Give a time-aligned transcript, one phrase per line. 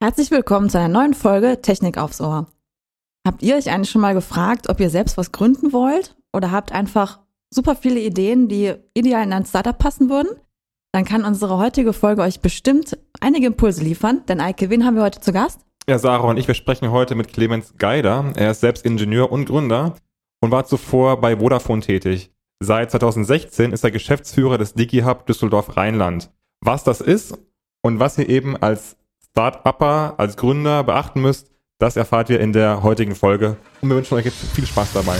[0.00, 2.46] Herzlich willkommen zu einer neuen Folge Technik aufs Ohr.
[3.26, 6.70] Habt ihr euch eigentlich schon mal gefragt, ob ihr selbst was gründen wollt oder habt
[6.70, 7.18] einfach
[7.52, 10.28] super viele Ideen, die ideal in ein Startup passen würden?
[10.92, 15.02] Dann kann unsere heutige Folge euch bestimmt einige Impulse liefern, denn Eike, wen haben wir
[15.02, 15.62] heute zu Gast?
[15.88, 18.32] Ja, Sarah und ich, wir sprechen heute mit Clemens Geider.
[18.36, 19.96] Er ist selbst Ingenieur und Gründer
[20.40, 22.30] und war zuvor bei Vodafone tätig.
[22.60, 26.30] Seit 2016 ist er Geschäftsführer des DigiHub Düsseldorf Rheinland.
[26.60, 27.36] Was das ist
[27.82, 28.97] und was ihr eben als
[29.38, 33.56] Start-Upper, als Gründer beachten müsst, das erfahrt ihr in der heutigen Folge.
[33.80, 35.16] Und wir wünschen euch jetzt viel Spaß dabei.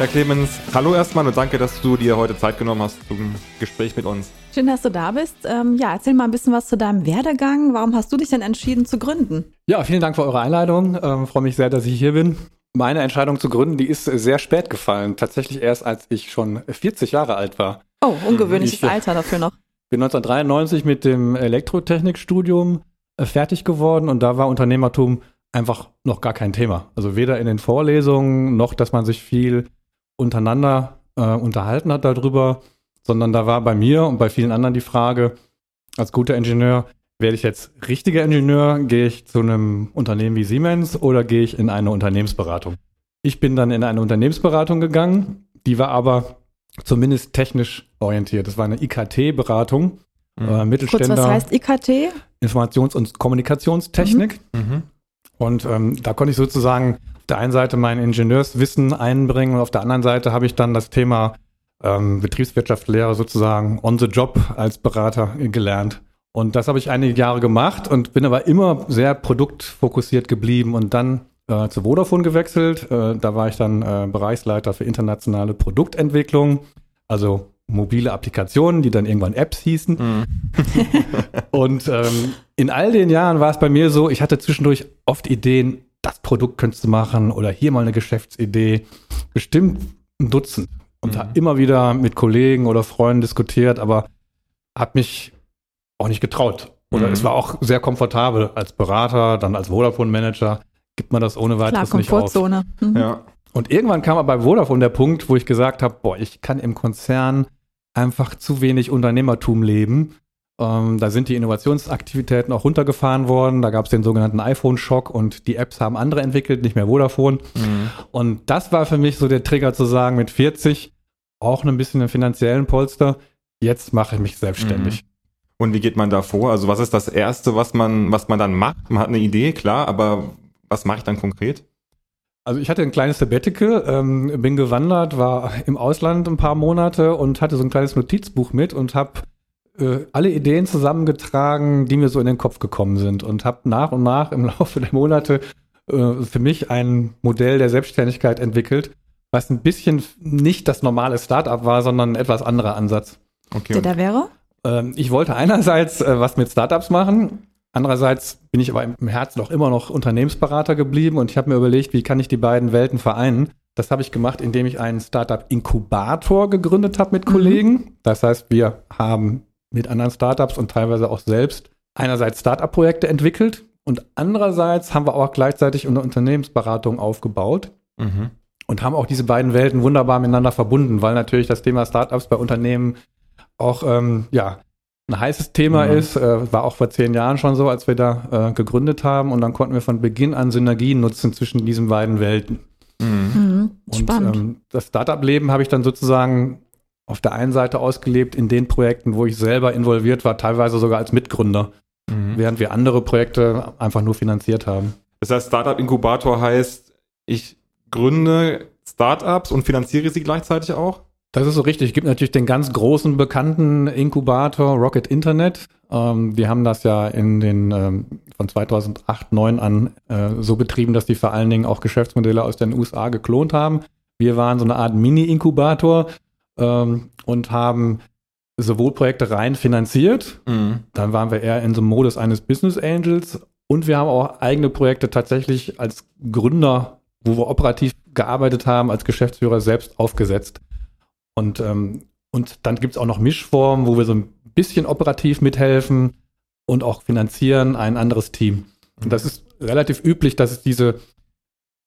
[0.00, 3.94] Ja, Clemens, hallo erstmal und danke, dass du dir heute Zeit genommen hast zum Gespräch
[3.96, 4.30] mit uns.
[4.54, 5.36] Schön, dass du da bist.
[5.44, 7.74] Ähm, ja, erzähl mal ein bisschen was zu deinem Werdegang.
[7.74, 9.52] Warum hast du dich denn entschieden zu gründen?
[9.66, 10.98] Ja, vielen Dank für eure Einladung.
[11.02, 12.38] Ähm, freue mich sehr, dass ich hier bin.
[12.72, 15.16] Meine Entscheidung zu gründen, die ist sehr spät gefallen.
[15.16, 17.82] Tatsächlich erst, als ich schon 40 Jahre alt war.
[18.02, 19.52] Oh, ungewöhnliches ich, Alter dafür noch.
[19.90, 22.80] Bin 1993 mit dem Elektrotechnikstudium
[23.18, 25.20] äh, fertig geworden und da war Unternehmertum
[25.52, 26.90] einfach noch gar kein Thema.
[26.94, 29.66] Also weder in den Vorlesungen noch, dass man sich viel
[30.20, 32.60] untereinander äh, unterhalten hat darüber,
[33.02, 35.36] sondern da war bei mir und bei vielen anderen die Frage,
[35.96, 36.86] als guter Ingenieur,
[37.18, 41.58] werde ich jetzt richtiger Ingenieur, gehe ich zu einem Unternehmen wie Siemens oder gehe ich
[41.58, 42.76] in eine Unternehmensberatung?
[43.22, 46.36] Ich bin dann in eine Unternehmensberatung gegangen, die war aber
[46.84, 48.46] zumindest technisch orientiert.
[48.46, 49.98] Das war eine IKT-Beratung,
[50.38, 50.48] mhm.
[50.48, 51.16] äh, Mittelständler.
[51.16, 52.14] Kurz, was heißt IKT?
[52.42, 54.40] Informations- und Kommunikationstechnik.
[54.54, 54.60] Mhm.
[54.60, 54.82] Mhm.
[55.36, 56.98] Und ähm, da konnte ich sozusagen
[57.30, 60.90] der einen Seite mein Ingenieurswissen einbringen und auf der anderen Seite habe ich dann das
[60.90, 61.34] Thema
[61.82, 66.02] ähm, Betriebswirtschaftslehre sozusagen on the job als Berater gelernt.
[66.32, 70.94] Und das habe ich einige Jahre gemacht und bin aber immer sehr produktfokussiert geblieben und
[70.94, 72.90] dann äh, zu Vodafone gewechselt.
[72.90, 76.60] Äh, da war ich dann äh, Bereichsleiter für internationale Produktentwicklung,
[77.08, 79.96] also mobile Applikationen, die dann irgendwann Apps hießen.
[79.96, 80.24] Mhm.
[81.50, 85.28] und ähm, in all den Jahren war es bei mir so, ich hatte zwischendurch oft
[85.28, 88.86] Ideen, das Produkt könntest du machen oder hier mal eine Geschäftsidee.
[89.34, 89.80] Bestimmt
[90.20, 90.68] ein Dutzend.
[91.00, 91.30] Und mhm.
[91.34, 94.06] immer wieder mit Kollegen oder Freunden diskutiert, aber
[94.76, 95.32] hat mich
[95.98, 96.72] auch nicht getraut.
[96.92, 97.12] Oder mhm.
[97.12, 100.60] es war auch sehr komfortabel als Berater, dann als Vodafone-Manager
[100.96, 102.34] gibt man das ohne weiteres Klar, nicht auf.
[102.80, 102.96] Mhm.
[102.96, 103.24] Ja.
[103.52, 106.58] Und irgendwann kam aber bei Vodafone der Punkt, wo ich gesagt habe, boah, ich kann
[106.58, 107.46] im Konzern
[107.94, 110.14] einfach zu wenig Unternehmertum leben
[110.60, 113.62] ähm, da sind die Innovationsaktivitäten auch runtergefahren worden.
[113.62, 117.38] Da gab es den sogenannten iPhone-Schock und die Apps haben andere entwickelt, nicht mehr Vodafone.
[117.54, 117.90] Mhm.
[118.10, 120.92] Und das war für mich so der Trigger zu sagen, mit 40
[121.40, 123.16] auch ein bisschen einen finanziellen Polster,
[123.60, 125.02] jetzt mache ich mich selbstständig.
[125.02, 125.08] Mhm.
[125.56, 126.50] Und wie geht man da vor?
[126.50, 128.90] Also was ist das Erste, was man, was man dann macht?
[128.90, 130.34] Man hat eine Idee, klar, aber
[130.68, 131.64] was mache ich dann konkret?
[132.44, 137.14] Also ich hatte ein kleines Sabbatical, ähm, bin gewandert, war im Ausland ein paar Monate
[137.14, 139.12] und hatte so ein kleines Notizbuch mit und habe
[139.80, 143.92] äh, alle Ideen zusammengetragen, die mir so in den Kopf gekommen sind und habe nach
[143.92, 145.40] und nach im Laufe der Monate
[145.90, 148.90] äh, für mich ein Modell der Selbstständigkeit entwickelt,
[149.30, 153.18] was ein bisschen nicht das normale Startup war, sondern ein etwas anderer Ansatz.
[153.54, 153.74] Okay.
[153.74, 154.28] Der da wäre?
[154.64, 159.40] Ähm, ich wollte einerseits äh, was mit Startups machen, andererseits bin ich aber im Herzen
[159.40, 162.72] auch immer noch Unternehmensberater geblieben und ich habe mir überlegt, wie kann ich die beiden
[162.72, 163.50] Welten vereinen.
[163.74, 167.32] Das habe ich gemacht, indem ich einen Startup-Inkubator gegründet habe mit mhm.
[167.32, 167.96] Kollegen.
[168.02, 174.04] Das heißt, wir haben mit anderen Startups und teilweise auch selbst einerseits Startup-Projekte entwickelt und
[174.14, 178.30] andererseits haben wir auch gleichzeitig eine Unternehmensberatung aufgebaut mhm.
[178.66, 182.36] und haben auch diese beiden Welten wunderbar miteinander verbunden, weil natürlich das Thema Startups bei
[182.36, 182.96] Unternehmen
[183.58, 184.60] auch ähm, ja
[185.08, 185.92] ein heißes Thema mhm.
[185.92, 186.16] ist.
[186.16, 189.40] Äh, war auch vor zehn Jahren schon so, als wir da äh, gegründet haben und
[189.40, 192.60] dann konnten wir von Beginn an Synergien nutzen zwischen diesen beiden Welten.
[193.00, 193.32] Mhm.
[193.34, 193.70] Mhm.
[193.86, 196.60] Und ähm, das Startup-Leben habe ich dann sozusagen
[197.10, 200.98] auf der einen Seite ausgelebt in den Projekten, wo ich selber involviert war, teilweise sogar
[200.98, 201.72] als Mitgründer,
[202.10, 202.34] mhm.
[202.36, 204.94] während wir andere Projekte einfach nur finanziert haben.
[205.20, 206.92] Das heißt, Startup Inkubator heißt,
[207.26, 207.56] ich
[207.90, 211.00] gründe Startups und finanziere sie gleichzeitig auch?
[211.32, 211.90] Das ist so richtig.
[211.90, 215.66] Es gibt natürlich den ganz großen bekannten Inkubator Rocket Internet.
[215.90, 218.06] Ähm, die haben das ja in den ähm,
[218.36, 222.56] von 2008, 2009 an äh, so betrieben, dass die vor allen Dingen auch Geschäftsmodelle aus
[222.56, 223.80] den USA geklont haben.
[224.18, 226.06] Wir waren so eine Art Mini-Inkubator,
[226.58, 228.00] ähm, und haben
[228.56, 230.80] sowohl Projekte rein finanziert, mhm.
[230.92, 234.40] dann waren wir eher in so einem Modus eines Business Angels und wir haben auch
[234.40, 240.60] eigene Projekte tatsächlich als Gründer, wo wir operativ gearbeitet haben, als Geschäftsführer selbst aufgesetzt.
[241.34, 245.40] Und, ähm, und dann gibt es auch noch Mischformen, wo wir so ein bisschen operativ
[245.40, 246.14] mithelfen
[246.66, 248.66] und auch finanzieren, ein anderes Team.
[249.06, 251.00] Das ist relativ üblich, dass es diese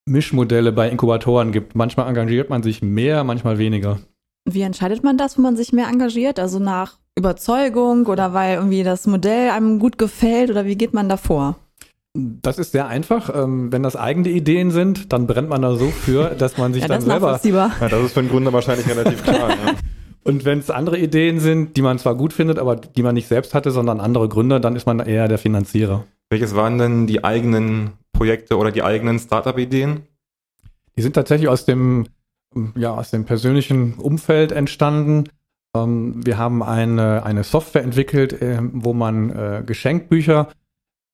[0.06, 1.74] Mischmodelle bei Inkubatoren gibt.
[1.74, 4.00] Manchmal engagiert man sich mehr, manchmal weniger.
[4.44, 6.38] Wie entscheidet man das, wo man sich mehr engagiert?
[6.38, 11.08] Also nach Überzeugung oder weil irgendwie das Modell einem gut gefällt oder wie geht man
[11.08, 11.56] da vor?
[12.14, 13.34] Das ist sehr einfach.
[13.34, 16.82] Ähm, wenn das eigene Ideen sind, dann brennt man da so für, dass man sich
[16.82, 17.40] ja, dann selber.
[17.42, 19.50] Ja, das ist für einen Gründer wahrscheinlich relativ klar.
[19.50, 19.56] ja.
[20.24, 23.28] Und wenn es andere Ideen sind, die man zwar gut findet, aber die man nicht
[23.28, 26.04] selbst hatte, sondern andere Gründer, dann ist man eher der Finanzierer.
[26.30, 30.04] Welches waren denn die eigenen Projekte oder die eigenen Startup-Ideen?
[30.96, 32.06] Die sind tatsächlich aus dem,
[32.76, 35.24] ja, aus dem persönlichen Umfeld entstanden.
[35.76, 40.48] Ähm, wir haben eine, eine Software entwickelt, äh, wo man äh, Geschenkbücher,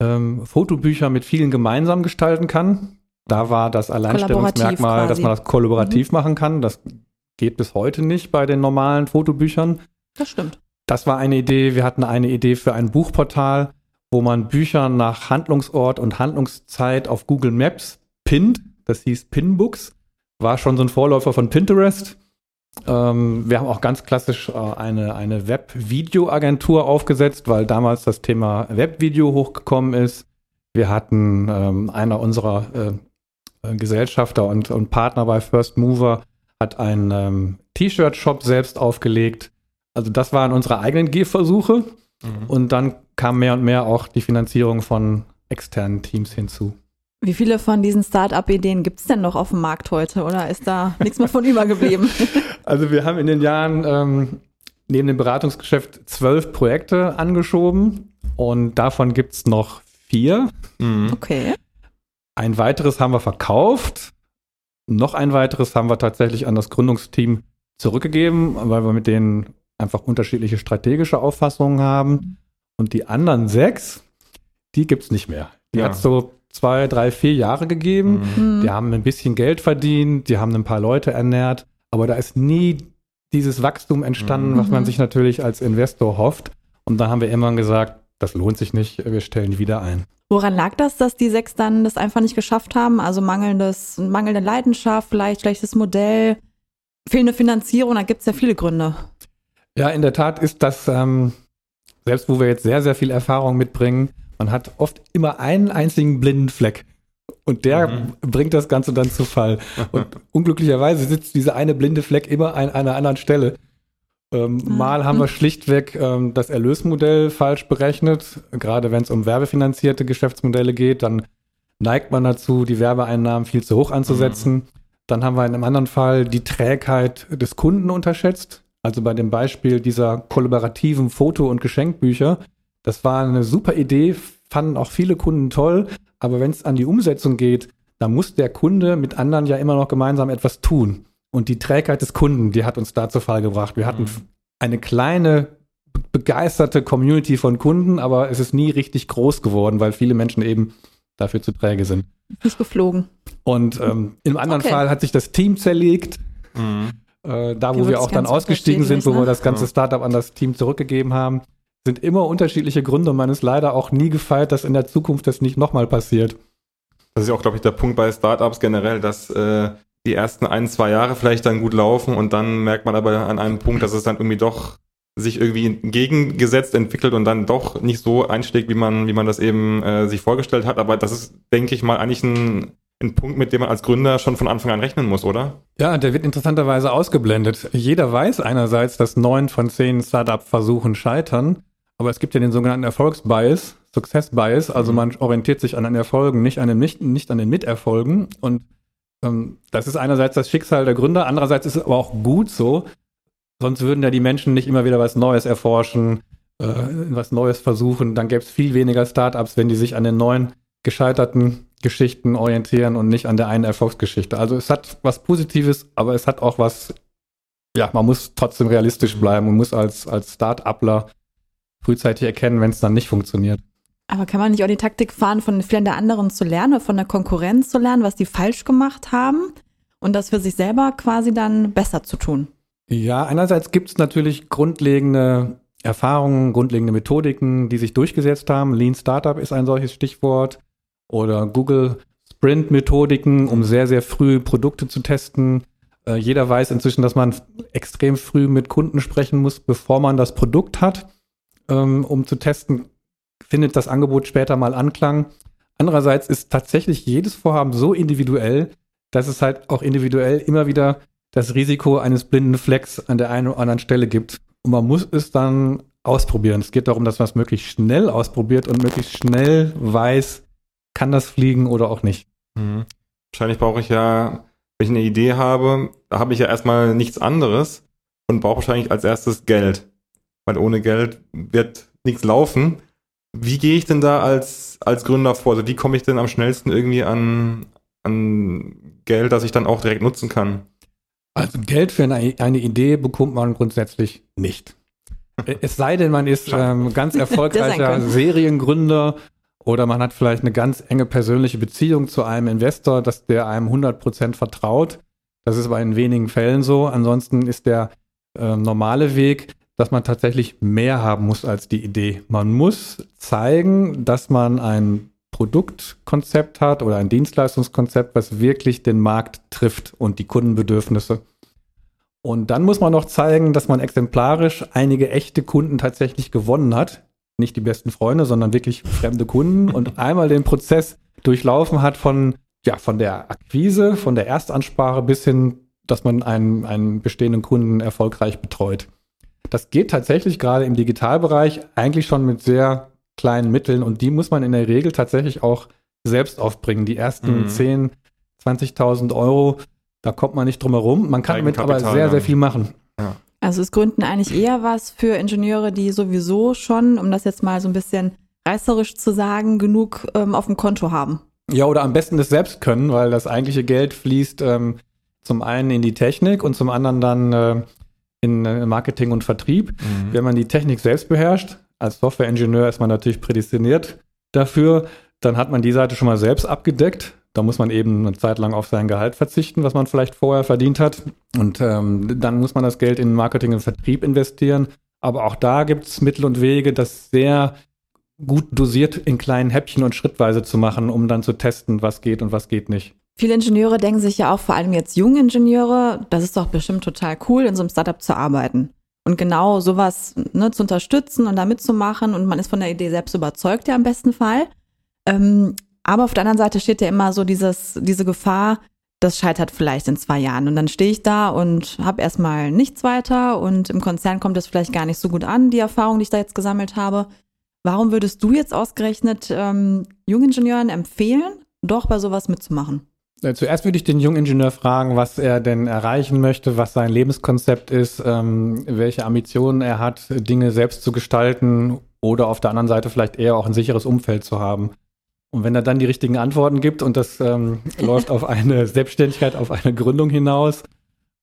[0.01, 2.97] ähm, Fotobücher mit vielen gemeinsam gestalten kann.
[3.27, 6.17] Da war das Alleinstellungsmerkmal, dass man das kollaborativ mhm.
[6.17, 6.61] machen kann.
[6.61, 6.81] Das
[7.37, 9.79] geht bis heute nicht bei den normalen Fotobüchern.
[10.15, 10.59] Das stimmt.
[10.85, 11.75] Das war eine Idee.
[11.75, 13.73] Wir hatten eine Idee für ein Buchportal,
[14.11, 18.61] wo man Bücher nach Handlungsort und Handlungszeit auf Google Maps pinnt.
[18.85, 19.93] Das hieß Pinbooks.
[20.41, 22.17] War schon so ein Vorläufer von Pinterest.
[22.87, 28.67] Ähm, wir haben auch ganz klassisch äh, eine, eine Web-Video-Agentur aufgesetzt, weil damals das Thema
[28.69, 30.25] Webvideo hochgekommen ist.
[30.73, 36.23] Wir hatten ähm, einer unserer äh, äh Gesellschafter und, und Partner bei First Mover
[36.61, 39.51] hat einen ähm, T-Shirt-Shop selbst aufgelegt.
[39.93, 41.83] Also das waren unsere eigenen Gehversuche.
[42.23, 42.47] Mhm.
[42.47, 46.73] Und dann kam mehr und mehr auch die Finanzierung von externen Teams hinzu.
[47.23, 50.65] Wie viele von diesen Start-up-Ideen gibt es denn noch auf dem Markt heute oder ist
[50.65, 52.09] da nichts mehr von übergeblieben?
[52.63, 54.39] Also wir haben in den Jahren ähm,
[54.87, 60.49] neben dem Beratungsgeschäft zwölf Projekte angeschoben und davon gibt es noch vier.
[60.77, 61.09] Mhm.
[61.11, 61.55] Okay.
[62.35, 64.13] Ein weiteres haben wir verkauft.
[64.87, 67.43] Noch ein weiteres haben wir tatsächlich an das Gründungsteam
[67.79, 69.47] zurückgegeben, weil wir mit denen
[69.79, 72.37] einfach unterschiedliche strategische Auffassungen haben.
[72.77, 74.03] Und die anderen sechs,
[74.75, 75.51] die gibt es nicht mehr.
[75.73, 75.85] Die ja.
[75.85, 78.21] hat es so zwei, drei, vier Jahre gegeben.
[78.35, 78.61] Mhm.
[78.61, 82.37] Die haben ein bisschen Geld verdient, die haben ein paar Leute ernährt, aber da ist
[82.37, 82.77] nie
[83.33, 84.57] dieses Wachstum entstanden, mhm.
[84.57, 86.51] was man sich natürlich als Investor hofft.
[86.83, 90.03] Und dann haben wir immer gesagt, das lohnt sich nicht, wir stellen die wieder ein.
[90.29, 93.01] Woran lag das, dass die sechs dann das einfach nicht geschafft haben?
[93.01, 96.37] Also mangelndes, mangelnde Leidenschaft, vielleicht schlechtes Modell,
[97.09, 98.95] fehlende Finanzierung, da gibt es ja viele Gründe.
[99.77, 101.33] Ja, in der Tat ist das, ähm,
[102.05, 104.09] selbst wo wir jetzt sehr, sehr viel Erfahrung mitbringen,
[104.41, 106.83] man hat oft immer einen einzigen blinden Fleck.
[107.45, 108.13] Und der mhm.
[108.21, 109.59] bringt das Ganze dann zu Fall.
[109.91, 113.53] Und unglücklicherweise sitzt dieser eine blinde Fleck immer an einer anderen Stelle.
[114.33, 114.77] Ähm, mhm.
[114.77, 118.39] Mal haben wir schlichtweg ähm, das Erlösmodell falsch berechnet.
[118.51, 121.21] Gerade wenn es um werbefinanzierte Geschäftsmodelle geht, dann
[121.77, 124.53] neigt man dazu, die Werbeeinnahmen viel zu hoch anzusetzen.
[124.53, 124.63] Mhm.
[125.05, 128.63] Dann haben wir in einem anderen Fall die Trägheit des Kunden unterschätzt.
[128.81, 132.39] Also bei dem Beispiel dieser kollaborativen Foto- und Geschenkbücher.
[132.83, 134.15] Das war eine super Idee,
[134.49, 135.87] fanden auch viele Kunden toll.
[136.19, 137.69] Aber wenn es an die Umsetzung geht,
[137.99, 141.05] dann muss der Kunde mit anderen ja immer noch gemeinsam etwas tun.
[141.31, 143.77] Und die Trägheit des Kunden, die hat uns da zu Fall gebracht.
[143.77, 144.27] Wir hatten mhm.
[144.59, 145.47] eine kleine,
[146.11, 150.73] begeisterte Community von Kunden, aber es ist nie richtig groß geworden, weil viele Menschen eben
[151.17, 152.05] dafür zu träge sind.
[152.43, 153.07] Nicht geflogen.
[153.43, 154.71] Und ähm, im anderen okay.
[154.71, 156.19] Fall hat sich das Team zerlegt.
[156.55, 156.89] Mhm.
[157.23, 159.19] Äh, da, wo wir auch dann ausgestiegen sind, wo ne?
[159.19, 161.41] wir das ganze Startup an das Team zurückgegeben haben,
[161.85, 165.27] sind immer unterschiedliche Gründe und man ist leider auch nie gefeit, dass in der Zukunft
[165.27, 166.35] das nicht nochmal passiert.
[167.15, 169.71] Das ist ja auch, glaube ich, der Punkt bei Startups generell, dass äh,
[170.05, 173.39] die ersten ein, zwei Jahre vielleicht dann gut laufen und dann merkt man aber an
[173.39, 174.77] einem Punkt, dass es dann irgendwie doch
[175.19, 179.39] sich irgendwie entgegengesetzt entwickelt und dann doch nicht so einschlägt, wie man, wie man das
[179.39, 180.77] eben äh, sich vorgestellt hat.
[180.77, 182.71] Aber das ist, denke ich mal, eigentlich ein,
[183.03, 185.61] ein Punkt, mit dem man als Gründer schon von Anfang an rechnen muss, oder?
[185.79, 187.69] Ja, der wird interessanterweise ausgeblendet.
[187.73, 191.63] Jeder weiß einerseits, dass neun von zehn Startup-Versuchen scheitern,
[191.97, 194.95] aber es gibt ja den sogenannten Erfolgsbias, Success Bias, also mhm.
[194.95, 198.63] man orientiert sich an den Erfolgen, nicht an den, nicht, nicht an den Miterfolgen und
[199.23, 202.85] ähm, das ist einerseits das Schicksal der Gründer, andererseits ist es aber auch gut so.
[203.61, 206.21] Sonst würden ja die Menschen nicht immer wieder was Neues erforschen,
[206.59, 206.65] äh,
[207.09, 208.15] was Neues versuchen.
[208.15, 212.95] Dann gäbe es viel weniger Startups, wenn die sich an den neuen gescheiterten Geschichten orientieren
[212.95, 214.37] und nicht an der einen Erfolgsgeschichte.
[214.37, 216.93] Also es hat was Positives, aber es hat auch was,
[217.75, 221.07] ja, man muss trotzdem realistisch bleiben und muss als, als Start-upler
[221.81, 223.59] frühzeitig erkennen, wenn es dann nicht funktioniert.
[224.07, 226.81] Aber kann man nicht auch die Taktik fahren, von vielen der anderen zu lernen oder
[226.81, 229.53] von der Konkurrenz zu lernen, was die falsch gemacht haben
[229.99, 232.49] und das für sich selber quasi dann besser zu tun?
[232.89, 238.73] Ja, einerseits gibt es natürlich grundlegende Erfahrungen, grundlegende Methodiken, die sich durchgesetzt haben.
[238.73, 240.59] Lean Startup ist ein solches Stichwort
[241.07, 241.97] oder Google
[242.29, 245.63] Sprint Methodiken, um sehr, sehr früh Produkte zu testen.
[246.05, 247.33] Äh, jeder weiß inzwischen, dass man
[247.71, 251.07] extrem früh mit Kunden sprechen muss, bevor man das Produkt hat,
[251.71, 252.89] ähm, um zu testen,
[253.47, 255.27] findet das Angebot später mal Anklang.
[255.77, 258.71] Andererseits ist tatsächlich jedes Vorhaben so individuell,
[259.11, 260.99] dass es halt auch individuell immer wieder
[261.31, 264.41] das Risiko eines blinden Flecks an der einen oder anderen Stelle gibt.
[264.63, 266.61] Und man muss es dann ausprobieren.
[266.61, 270.43] Es geht darum, dass man es möglichst schnell ausprobiert und möglichst schnell weiß,
[270.93, 272.27] kann das fliegen oder auch nicht.
[272.55, 272.85] Mhm.
[273.31, 274.45] Wahrscheinlich brauche ich ja,
[274.77, 277.87] wenn ich eine Idee habe, da habe ich ja erstmal nichts anderes
[278.29, 279.90] und brauche wahrscheinlich als erstes Geld.
[280.45, 282.81] Weil ohne Geld wird nichts laufen.
[283.37, 285.53] Wie gehe ich denn da als, als Gründer vor?
[285.53, 287.67] Also wie komme ich denn am schnellsten irgendwie an,
[288.03, 290.63] an Geld, das ich dann auch direkt nutzen kann?
[291.33, 294.75] Also Geld für eine, eine Idee bekommt man grundsätzlich nicht.
[295.61, 299.15] Es sei denn, man ist ähm, ganz erfolgreicher Seriengründer
[299.63, 303.69] oder man hat vielleicht eine ganz enge persönliche Beziehung zu einem Investor, dass der einem
[303.69, 304.99] 100% vertraut.
[305.45, 306.85] Das ist aber in wenigen Fällen so.
[306.87, 307.91] Ansonsten ist der
[308.37, 312.21] äh, normale Weg, dass man tatsächlich mehr haben muss als die Idee.
[312.27, 319.41] Man muss zeigen, dass man ein Produktkonzept hat oder ein Dienstleistungskonzept, was wirklich den Markt
[319.49, 321.23] trifft und die Kundenbedürfnisse.
[322.21, 327.01] Und dann muss man noch zeigen, dass man exemplarisch einige echte Kunden tatsächlich gewonnen hat.
[327.37, 332.35] Nicht die besten Freunde, sondern wirklich fremde Kunden und einmal den Prozess durchlaufen hat von,
[332.67, 335.57] ja, von der Akquise, von der Erstansprache bis hin,
[335.87, 338.87] dass man einen, einen bestehenden Kunden erfolgreich betreut.
[339.49, 344.31] Das geht tatsächlich gerade im Digitalbereich eigentlich schon mit sehr kleinen Mitteln und die muss
[344.31, 345.67] man in der Regel tatsächlich auch
[346.03, 346.85] selbst aufbringen.
[346.85, 347.47] Die ersten mhm.
[347.49, 347.91] 10,
[348.43, 349.57] 20.000 Euro
[350.01, 351.09] da kommt man nicht drum herum.
[351.09, 352.69] Man kann damit aber sehr, sehr viel machen.
[352.99, 353.15] Ja.
[353.39, 357.59] Also ist Gründen eigentlich eher was für Ingenieure, die sowieso schon, um das jetzt mal
[357.61, 358.11] so ein bisschen
[358.47, 361.21] reißerisch zu sagen, genug ähm, auf dem Konto haben.
[361.51, 364.77] Ja, oder am besten das selbst können, weil das eigentliche Geld fließt ähm,
[365.23, 367.61] zum einen in die Technik und zum anderen dann äh,
[368.21, 369.71] in äh, Marketing und Vertrieb.
[369.71, 370.13] Mhm.
[370.13, 373.99] Wenn man die Technik selbst beherrscht, als Softwareingenieur ist man natürlich prädestiniert
[374.31, 374.87] dafür,
[375.19, 378.39] dann hat man die Seite schon mal selbst abgedeckt da muss man eben eine Zeit
[378.39, 381.03] lang auf sein Gehalt verzichten, was man vielleicht vorher verdient hat.
[381.37, 384.67] Und ähm, dann muss man das Geld in Marketing und Vertrieb investieren.
[384.99, 387.55] Aber auch da gibt es Mittel und Wege, das sehr
[388.23, 392.21] gut dosiert in kleinen Häppchen und schrittweise zu machen, um dann zu testen, was geht
[392.21, 392.95] und was geht nicht.
[393.21, 396.83] Viele Ingenieure denken sich ja auch, vor allem jetzt junge Ingenieure, das ist doch bestimmt
[396.83, 398.73] total cool, in so einem Startup zu arbeiten.
[399.03, 402.89] Und genau sowas ne, zu unterstützen und da mitzumachen und man ist von der Idee
[402.89, 404.47] selbst überzeugt ja im besten Fall.
[405.05, 408.59] Ähm, aber auf der anderen Seite steht ja immer so dieses, diese Gefahr,
[408.99, 410.47] das scheitert vielleicht in zwei Jahren.
[410.47, 414.47] Und dann stehe ich da und habe erstmal nichts weiter und im Konzern kommt es
[414.47, 417.05] vielleicht gar nicht so gut an, die Erfahrung, die ich da jetzt gesammelt habe.
[417.61, 422.87] Warum würdest du jetzt ausgerechnet ähm, Jungingenieuren empfehlen, doch bei sowas mitzumachen?
[423.21, 428.01] Zuerst würde ich den Jungingenieur fragen, was er denn erreichen möchte, was sein Lebenskonzept ist,
[428.03, 433.17] ähm, welche Ambitionen er hat, Dinge selbst zu gestalten oder auf der anderen Seite vielleicht
[433.17, 434.71] eher auch ein sicheres Umfeld zu haben.
[435.29, 439.35] Und wenn er dann die richtigen Antworten gibt und das ähm, läuft auf eine Selbstständigkeit,
[439.35, 440.63] auf eine Gründung hinaus,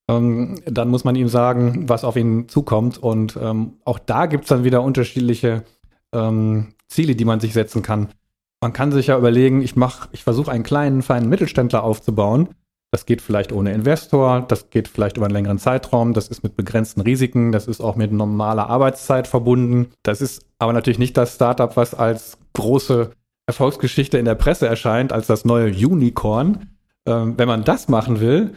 [0.09, 2.99] ähm, dann muss man ihm sagen, was auf ihn zukommt.
[2.99, 5.65] Und ähm, auch da gibt es dann wieder unterschiedliche
[6.13, 8.09] ähm, Ziele, die man sich setzen kann.
[8.61, 12.49] Man kann sich ja überlegen, ich mache, ich versuche einen kleinen, feinen Mittelständler aufzubauen.
[12.91, 16.57] Das geht vielleicht ohne Investor, das geht vielleicht über einen längeren Zeitraum, das ist mit
[16.57, 19.93] begrenzten Risiken, das ist auch mit normaler Arbeitszeit verbunden.
[20.03, 23.11] Das ist aber natürlich nicht das Startup, was als große
[23.47, 26.71] Erfolgsgeschichte in der Presse erscheint als das neue Unicorn.
[27.07, 28.55] Ähm, wenn man das machen will,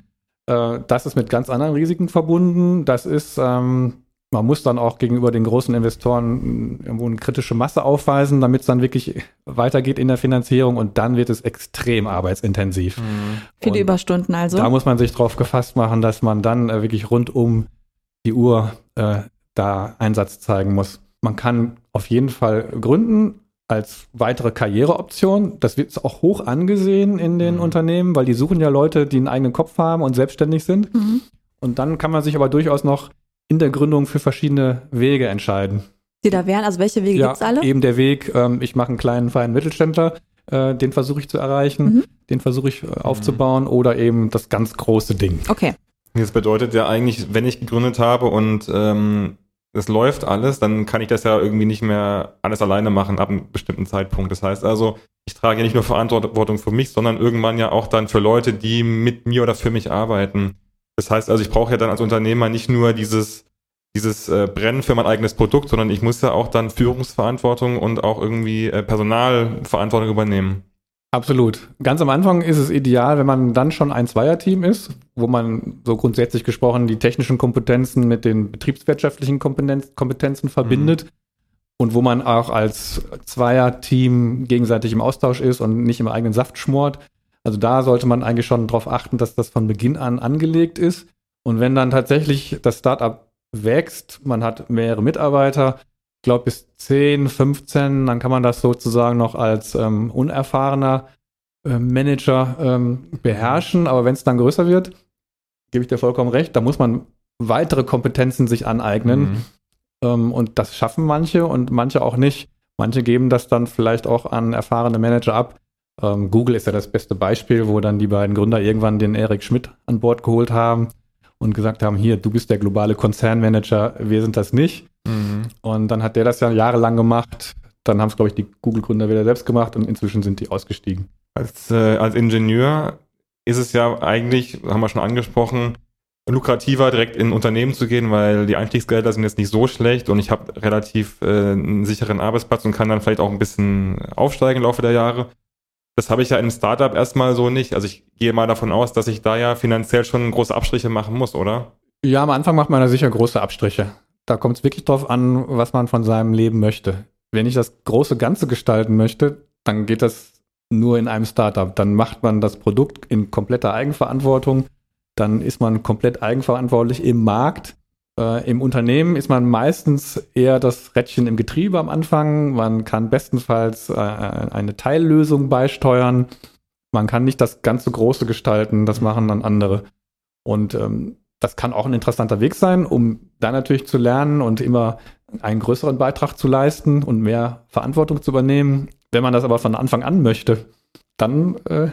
[0.48, 2.86] äh, das ist mit ganz anderen Risiken verbunden.
[2.86, 7.53] Das ist, ähm, man muss dann auch gegenüber den großen Investoren äh, irgendwo eine kritische
[7.53, 12.07] Masse aufweisen, damit es dann wirklich weitergeht in der Finanzierung und dann wird es extrem
[12.07, 12.97] arbeitsintensiv.
[12.97, 13.41] Mhm.
[13.59, 14.57] Viele Überstunden also.
[14.57, 17.67] Da muss man sich drauf gefasst machen, dass man dann äh, wirklich rund um
[18.25, 19.19] die Uhr äh,
[19.53, 21.01] da Einsatz zeigen muss.
[21.21, 25.59] Man kann auf jeden Fall gründen, als weitere Karriereoption.
[25.59, 27.61] Das wird auch hoch angesehen in den mhm.
[27.61, 30.93] Unternehmen, weil die suchen ja Leute, die einen eigenen Kopf haben und selbstständig sind.
[30.93, 31.21] Mhm.
[31.61, 33.09] Und dann kann man sich aber durchaus noch
[33.51, 35.84] in der Gründung für verschiedene Wege entscheiden.
[36.24, 37.62] Die da wären, also welche Wege ja, gibt es alle?
[37.63, 40.13] Eben der Weg, ähm, ich mache einen kleinen, feinen Mittelständler,
[40.50, 42.03] äh, den versuche ich zu erreichen, mhm.
[42.29, 45.39] den versuche ich äh, aufzubauen oder eben das ganz große Ding.
[45.50, 45.74] Okay.
[46.13, 49.38] Das bedeutet ja eigentlich, wenn ich gegründet habe und ähm,
[49.74, 53.27] es läuft alles, dann kann ich das ja irgendwie nicht mehr alles alleine machen ab
[53.27, 54.31] einem bestimmten Zeitpunkt.
[54.31, 57.88] Das heißt also, ich trage ja nicht nur Verantwortung für mich, sondern irgendwann ja auch
[57.88, 60.55] dann für Leute, die mit mir oder für mich arbeiten.
[61.01, 63.43] Das heißt also, ich brauche ja dann als Unternehmer nicht nur dieses,
[63.96, 68.03] dieses äh, Brennen für mein eigenes Produkt, sondern ich muss ja auch dann Führungsverantwortung und
[68.03, 70.62] auch irgendwie äh, Personalverantwortung übernehmen.
[71.10, 71.70] Absolut.
[71.81, 75.81] Ganz am Anfang ist es ideal, wenn man dann schon ein Zweierteam ist, wo man
[75.84, 81.05] so grundsätzlich gesprochen die technischen Kompetenzen mit den betriebswirtschaftlichen Kompetenz Kompetenzen verbindet.
[81.05, 81.10] Mhm.
[81.79, 86.60] und wo man auch als Zweier-Team gegenseitig im Austausch ist und nicht im eigenen Saft
[86.60, 87.00] schmort.
[87.43, 91.07] Also da sollte man eigentlich schon darauf achten, dass das von Beginn an angelegt ist.
[91.43, 95.79] Und wenn dann tatsächlich das Startup wächst, man hat mehrere Mitarbeiter,
[96.19, 101.07] ich glaube bis 10, 15, dann kann man das sozusagen noch als ähm, unerfahrener
[101.65, 103.88] äh, Manager ähm, beherrschen.
[103.88, 104.91] Aber wenn es dann größer wird,
[105.71, 107.07] gebe ich dir vollkommen recht, da muss man
[107.39, 109.19] weitere Kompetenzen sich aneignen.
[109.19, 109.45] Mhm.
[110.03, 112.50] Ähm, und das schaffen manche und manche auch nicht.
[112.77, 115.60] Manche geben das dann vielleicht auch an erfahrene Manager ab.
[116.01, 119.43] Ähm, Google ist ja das beste Beispiel, wo dann die beiden Gründer irgendwann den Erik
[119.43, 120.89] Schmidt an Bord geholt haben
[121.38, 124.88] und gesagt haben, hier, du bist der globale Konzernmanager, wir sind das nicht.
[125.07, 125.48] Mhm.
[125.62, 127.55] Und dann hat der das ja jahrelang gemacht.
[127.83, 131.07] Dann haben es, glaube ich, die Google-Gründer wieder selbst gemacht und inzwischen sind die ausgestiegen.
[131.33, 133.00] Als, äh, als Ingenieur
[133.45, 135.77] ist es ja eigentlich, haben wir schon angesprochen,
[136.29, 140.19] lukrativer, direkt in Unternehmen zu gehen, weil die Einstiegsgelder sind jetzt nicht so schlecht und
[140.19, 144.57] ich habe relativ äh, einen sicheren Arbeitsplatz und kann dann vielleicht auch ein bisschen aufsteigen
[144.57, 145.29] im Laufe der Jahre.
[146.01, 147.75] Das habe ich ja im Startup erstmal so nicht.
[147.75, 151.15] Also ich gehe mal davon aus, dass ich da ja finanziell schon große Abstriche machen
[151.15, 151.74] muss, oder?
[152.03, 153.91] Ja, am Anfang macht man da sicher große Abstriche.
[154.25, 157.05] Da kommt es wirklich drauf an, was man von seinem Leben möchte.
[157.31, 160.34] Wenn ich das große Ganze gestalten möchte, dann geht das
[160.70, 161.75] nur in einem Startup.
[161.75, 164.65] Dann macht man das Produkt in kompletter Eigenverantwortung
[165.15, 167.75] dann ist man komplett eigenverantwortlich im Markt.
[168.20, 172.51] Äh, Im Unternehmen ist man meistens eher das Rädchen im Getriebe am Anfang.
[172.51, 176.27] Man kann bestenfalls äh, eine Teillösung beisteuern.
[176.91, 179.84] Man kann nicht das ganze Große gestalten, das machen dann andere.
[180.44, 184.62] Und ähm, das kann auch ein interessanter Weg sein, um da natürlich zu lernen und
[184.62, 184.98] immer
[185.41, 188.89] einen größeren Beitrag zu leisten und mehr Verantwortung zu übernehmen.
[189.12, 190.65] Wenn man das aber von Anfang an möchte,
[191.18, 191.91] dann äh,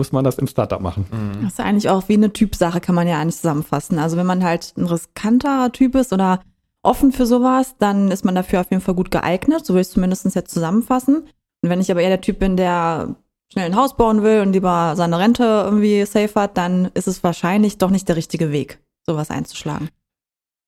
[0.00, 1.04] muss man das im Startup machen.
[1.12, 1.42] Mhm.
[1.42, 3.98] Das ist eigentlich auch wie eine Typsache, kann man ja eigentlich zusammenfassen.
[3.98, 6.40] Also wenn man halt ein riskanter Typ ist oder
[6.82, 9.88] offen für sowas, dann ist man dafür auf jeden Fall gut geeignet, so will ich
[9.88, 11.16] es zumindest jetzt zusammenfassen.
[11.62, 13.14] Und wenn ich aber eher der Typ bin, der
[13.52, 17.22] schnell ein Haus bauen will und lieber seine Rente irgendwie safe hat, dann ist es
[17.22, 19.90] wahrscheinlich doch nicht der richtige Weg, sowas einzuschlagen.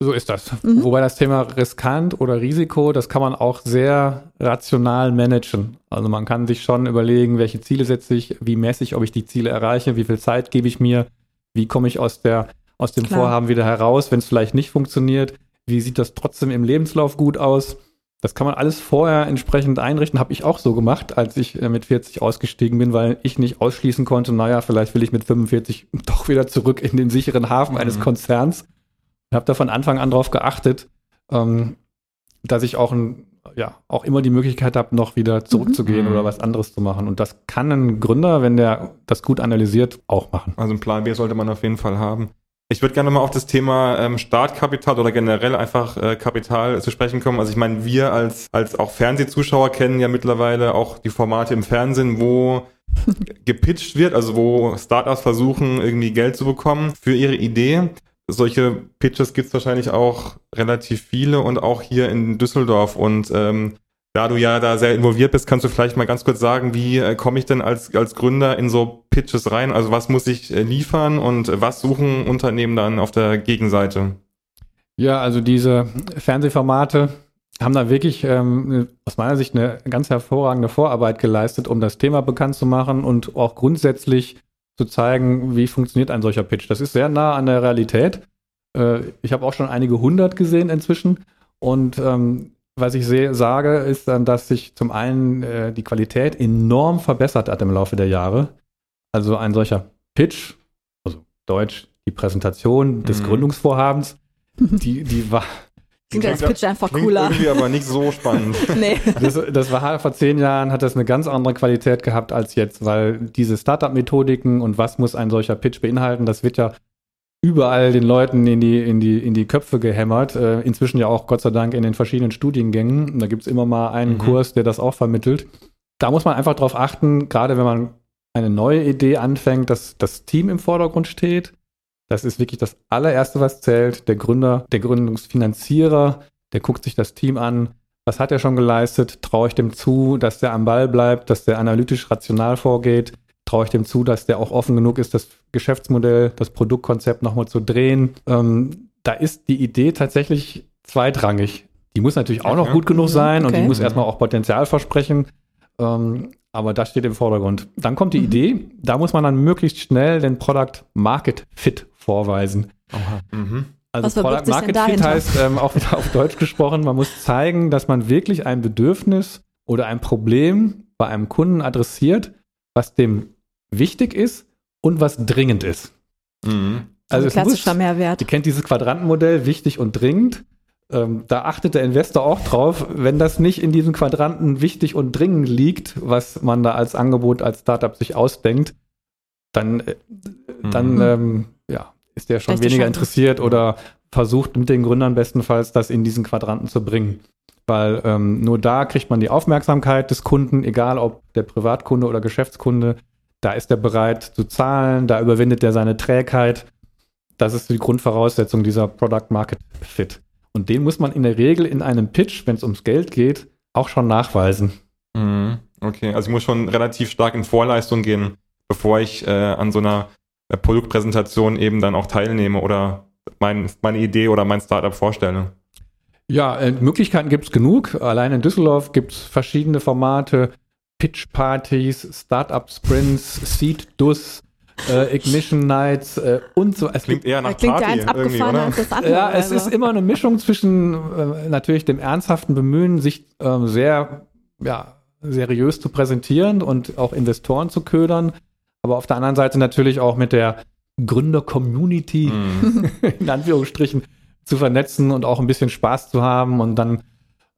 [0.03, 0.51] So ist das.
[0.65, 0.83] Mhm.
[0.83, 5.77] Wobei das Thema riskant oder Risiko, das kann man auch sehr rational managen.
[5.91, 9.12] Also man kann sich schon überlegen, welche Ziele setze ich, wie messe ich, ob ich
[9.12, 11.07] die Ziele erreiche, wie viel Zeit gebe ich mir,
[11.55, 13.21] wie komme ich aus, der, aus dem Klar.
[13.21, 15.35] Vorhaben wieder heraus, wenn es vielleicht nicht funktioniert,
[15.67, 17.77] wie sieht das trotzdem im Lebenslauf gut aus.
[18.21, 20.19] Das kann man alles vorher entsprechend einrichten.
[20.19, 23.61] Habe ich auch so gemacht, als ich äh, mit 40 ausgestiegen bin, weil ich nicht
[23.61, 27.75] ausschließen konnte, naja, vielleicht will ich mit 45 doch wieder zurück in den sicheren Hafen
[27.75, 27.81] mhm.
[27.81, 28.65] eines Konzerns
[29.33, 30.90] ich habe da von Anfang an darauf geachtet,
[31.31, 31.77] ähm,
[32.42, 33.25] dass ich auch, ein,
[33.57, 36.12] ja, auch immer die Möglichkeit habe, noch wieder zurückzugehen mhm.
[36.12, 37.09] oder was anderes zu machen.
[37.09, 40.53] Und das kann ein Gründer, wenn der das gut analysiert, auch machen.
[40.59, 42.29] Also ein Plan B sollte man auf jeden Fall haben.
[42.68, 46.90] Ich würde gerne mal auf das Thema ähm, Startkapital oder generell einfach äh, Kapital zu
[46.90, 47.40] sprechen kommen.
[47.40, 51.62] Also ich meine, wir als, als auch Fernsehzuschauer kennen ja mittlerweile auch die Formate im
[51.62, 52.66] Fernsehen, wo
[53.47, 57.88] gepitcht wird, also wo Startups versuchen, irgendwie Geld zu bekommen für ihre Idee
[58.33, 62.97] solche Pitches gibt es wahrscheinlich auch relativ viele und auch hier in Düsseldorf.
[62.97, 63.75] Und ähm,
[64.14, 66.99] da du ja da sehr involviert bist, kannst du vielleicht mal ganz kurz sagen, wie
[66.99, 69.73] äh, komme ich denn als, als Gründer in so Pitches rein?
[69.73, 74.16] Also was muss ich äh, liefern und was suchen Unternehmen dann auf der Gegenseite?
[74.97, 77.09] Ja, also diese Fernsehformate
[77.61, 82.21] haben da wirklich ähm, aus meiner Sicht eine ganz hervorragende Vorarbeit geleistet, um das Thema
[82.21, 84.37] bekannt zu machen und auch grundsätzlich
[84.83, 86.68] zu zeigen, wie funktioniert ein solcher Pitch.
[86.68, 88.21] Das ist sehr nah an der Realität.
[88.77, 91.25] Äh, ich habe auch schon einige hundert gesehen inzwischen.
[91.61, 96.40] Und ähm, was ich sehe, sage, ist dann, dass sich zum einen äh, die Qualität
[96.40, 98.49] enorm verbessert hat im Laufe der Jahre.
[99.12, 100.55] Also ein solcher Pitch,
[101.05, 103.27] also Deutsch, die Präsentation des mhm.
[103.27, 104.16] Gründungsvorhabens,
[104.59, 105.45] die, die war,
[106.20, 107.25] Klingt als Pitch einfach cooler.
[107.25, 108.57] Irgendwie aber nicht so spannend.
[108.79, 108.98] nee.
[109.20, 112.85] Das, das war vor zehn Jahren, hat das eine ganz andere Qualität gehabt als jetzt,
[112.85, 116.72] weil diese Startup-Methodiken und was muss ein solcher Pitch beinhalten, das wird ja
[117.44, 120.37] überall den Leuten in die, in die, in die Köpfe gehämmert.
[120.37, 123.18] Äh, inzwischen ja auch Gott sei Dank in den verschiedenen Studiengängen.
[123.18, 124.18] Da gibt es immer mal einen mhm.
[124.18, 125.48] Kurs, der das auch vermittelt.
[125.98, 127.94] Da muss man einfach darauf achten, gerade wenn man
[128.35, 131.53] eine neue Idee anfängt, dass das Team im Vordergrund steht
[132.12, 134.07] das ist wirklich das allererste, was zählt.
[134.07, 136.20] Der Gründer, der Gründungsfinanzierer,
[136.53, 137.70] der guckt sich das Team an.
[138.05, 139.22] Was hat er schon geleistet?
[139.22, 143.14] Traue ich dem zu, dass der am Ball bleibt, dass der analytisch rational vorgeht?
[143.46, 147.48] Traue ich dem zu, dass der auch offen genug ist, das Geschäftsmodell, das Produktkonzept nochmal
[147.48, 148.11] zu drehen?
[148.27, 151.66] Ähm, da ist die Idee tatsächlich zweitrangig.
[151.96, 153.55] Die muss natürlich auch noch gut genug sein okay.
[153.55, 155.29] und die muss erstmal auch Potenzial versprechen.
[155.79, 157.68] Ähm, aber das steht im Vordergrund.
[157.77, 158.25] Dann kommt die mhm.
[158.25, 158.70] Idee.
[158.83, 162.73] Da muss man dann möglichst schnell den Product Market Fit vorweisen.
[163.31, 163.67] Mhm.
[163.93, 167.88] Also Product Market Fit heißt ähm, auch wieder auf Deutsch gesprochen, man muss zeigen, dass
[167.88, 172.33] man wirklich ein Bedürfnis oder ein Problem bei einem Kunden adressiert,
[172.75, 173.35] was dem
[173.71, 174.47] wichtig ist
[174.81, 175.93] und was dringend ist.
[176.45, 176.87] Mhm.
[177.09, 178.21] Also, es klassischer muss, Mehrwert.
[178.21, 180.45] Ihr kennt dieses Quadrantenmodell, wichtig und dringend.
[180.91, 185.12] Ähm, da achtet der Investor auch drauf, wenn das nicht in diesem Quadranten wichtig und
[185.12, 188.75] dringend liegt, was man da als Angebot als Startup sich ausdenkt,
[189.53, 189.97] dann, äh,
[190.70, 191.01] dann Mhm.
[191.03, 193.77] ähm, ja, ist der schon weniger interessiert oder
[194.12, 197.20] versucht mit den Gründern bestenfalls das in diesen Quadranten zu bringen.
[197.66, 202.20] Weil ähm, nur da kriegt man die Aufmerksamkeit des Kunden, egal ob der Privatkunde oder
[202.20, 202.96] Geschäftskunde.
[203.40, 206.66] Da ist er bereit zu zahlen, da überwindet er seine Trägheit.
[207.38, 210.20] Das ist die Grundvoraussetzung dieser Product Market Fit.
[210.53, 213.48] Und den muss man in der Regel in einem Pitch, wenn es ums Geld geht,
[213.72, 214.72] auch schon nachweisen.
[215.16, 215.59] Mhm.
[215.81, 218.37] Okay, also ich muss schon relativ stark in Vorleistung gehen,
[218.68, 220.09] bevor ich äh, an so einer
[220.53, 223.07] äh, Produktpräsentation eben dann auch teilnehme oder
[223.41, 225.53] mein, meine Idee oder mein Startup vorstelle.
[226.29, 228.01] Ja, äh, Möglichkeiten gibt es genug.
[228.01, 230.53] Allein in Düsseldorf gibt es verschiedene Formate.
[230.99, 234.43] Pitch-Partys, Startup-Sprints, Seed-Dus,
[234.88, 236.88] äh, Ignition Nights äh, und so.
[236.91, 238.62] Es Klingt eher nach klingt ja Party eins irgendwie, oder?
[238.62, 239.12] als das andere.
[239.12, 239.55] Ja, es also.
[239.57, 244.27] ist immer eine Mischung zwischen äh, natürlich dem ernsthaften Bemühen, sich ähm, sehr
[244.62, 248.33] ja, seriös zu präsentieren und auch Investoren zu ködern,
[248.83, 250.57] aber auf der anderen Seite natürlich auch mit der
[251.05, 252.90] Gründer-Community Mhm.
[253.21, 254.03] in Anführungsstrichen
[254.45, 257.03] zu vernetzen und auch ein bisschen Spaß zu haben und dann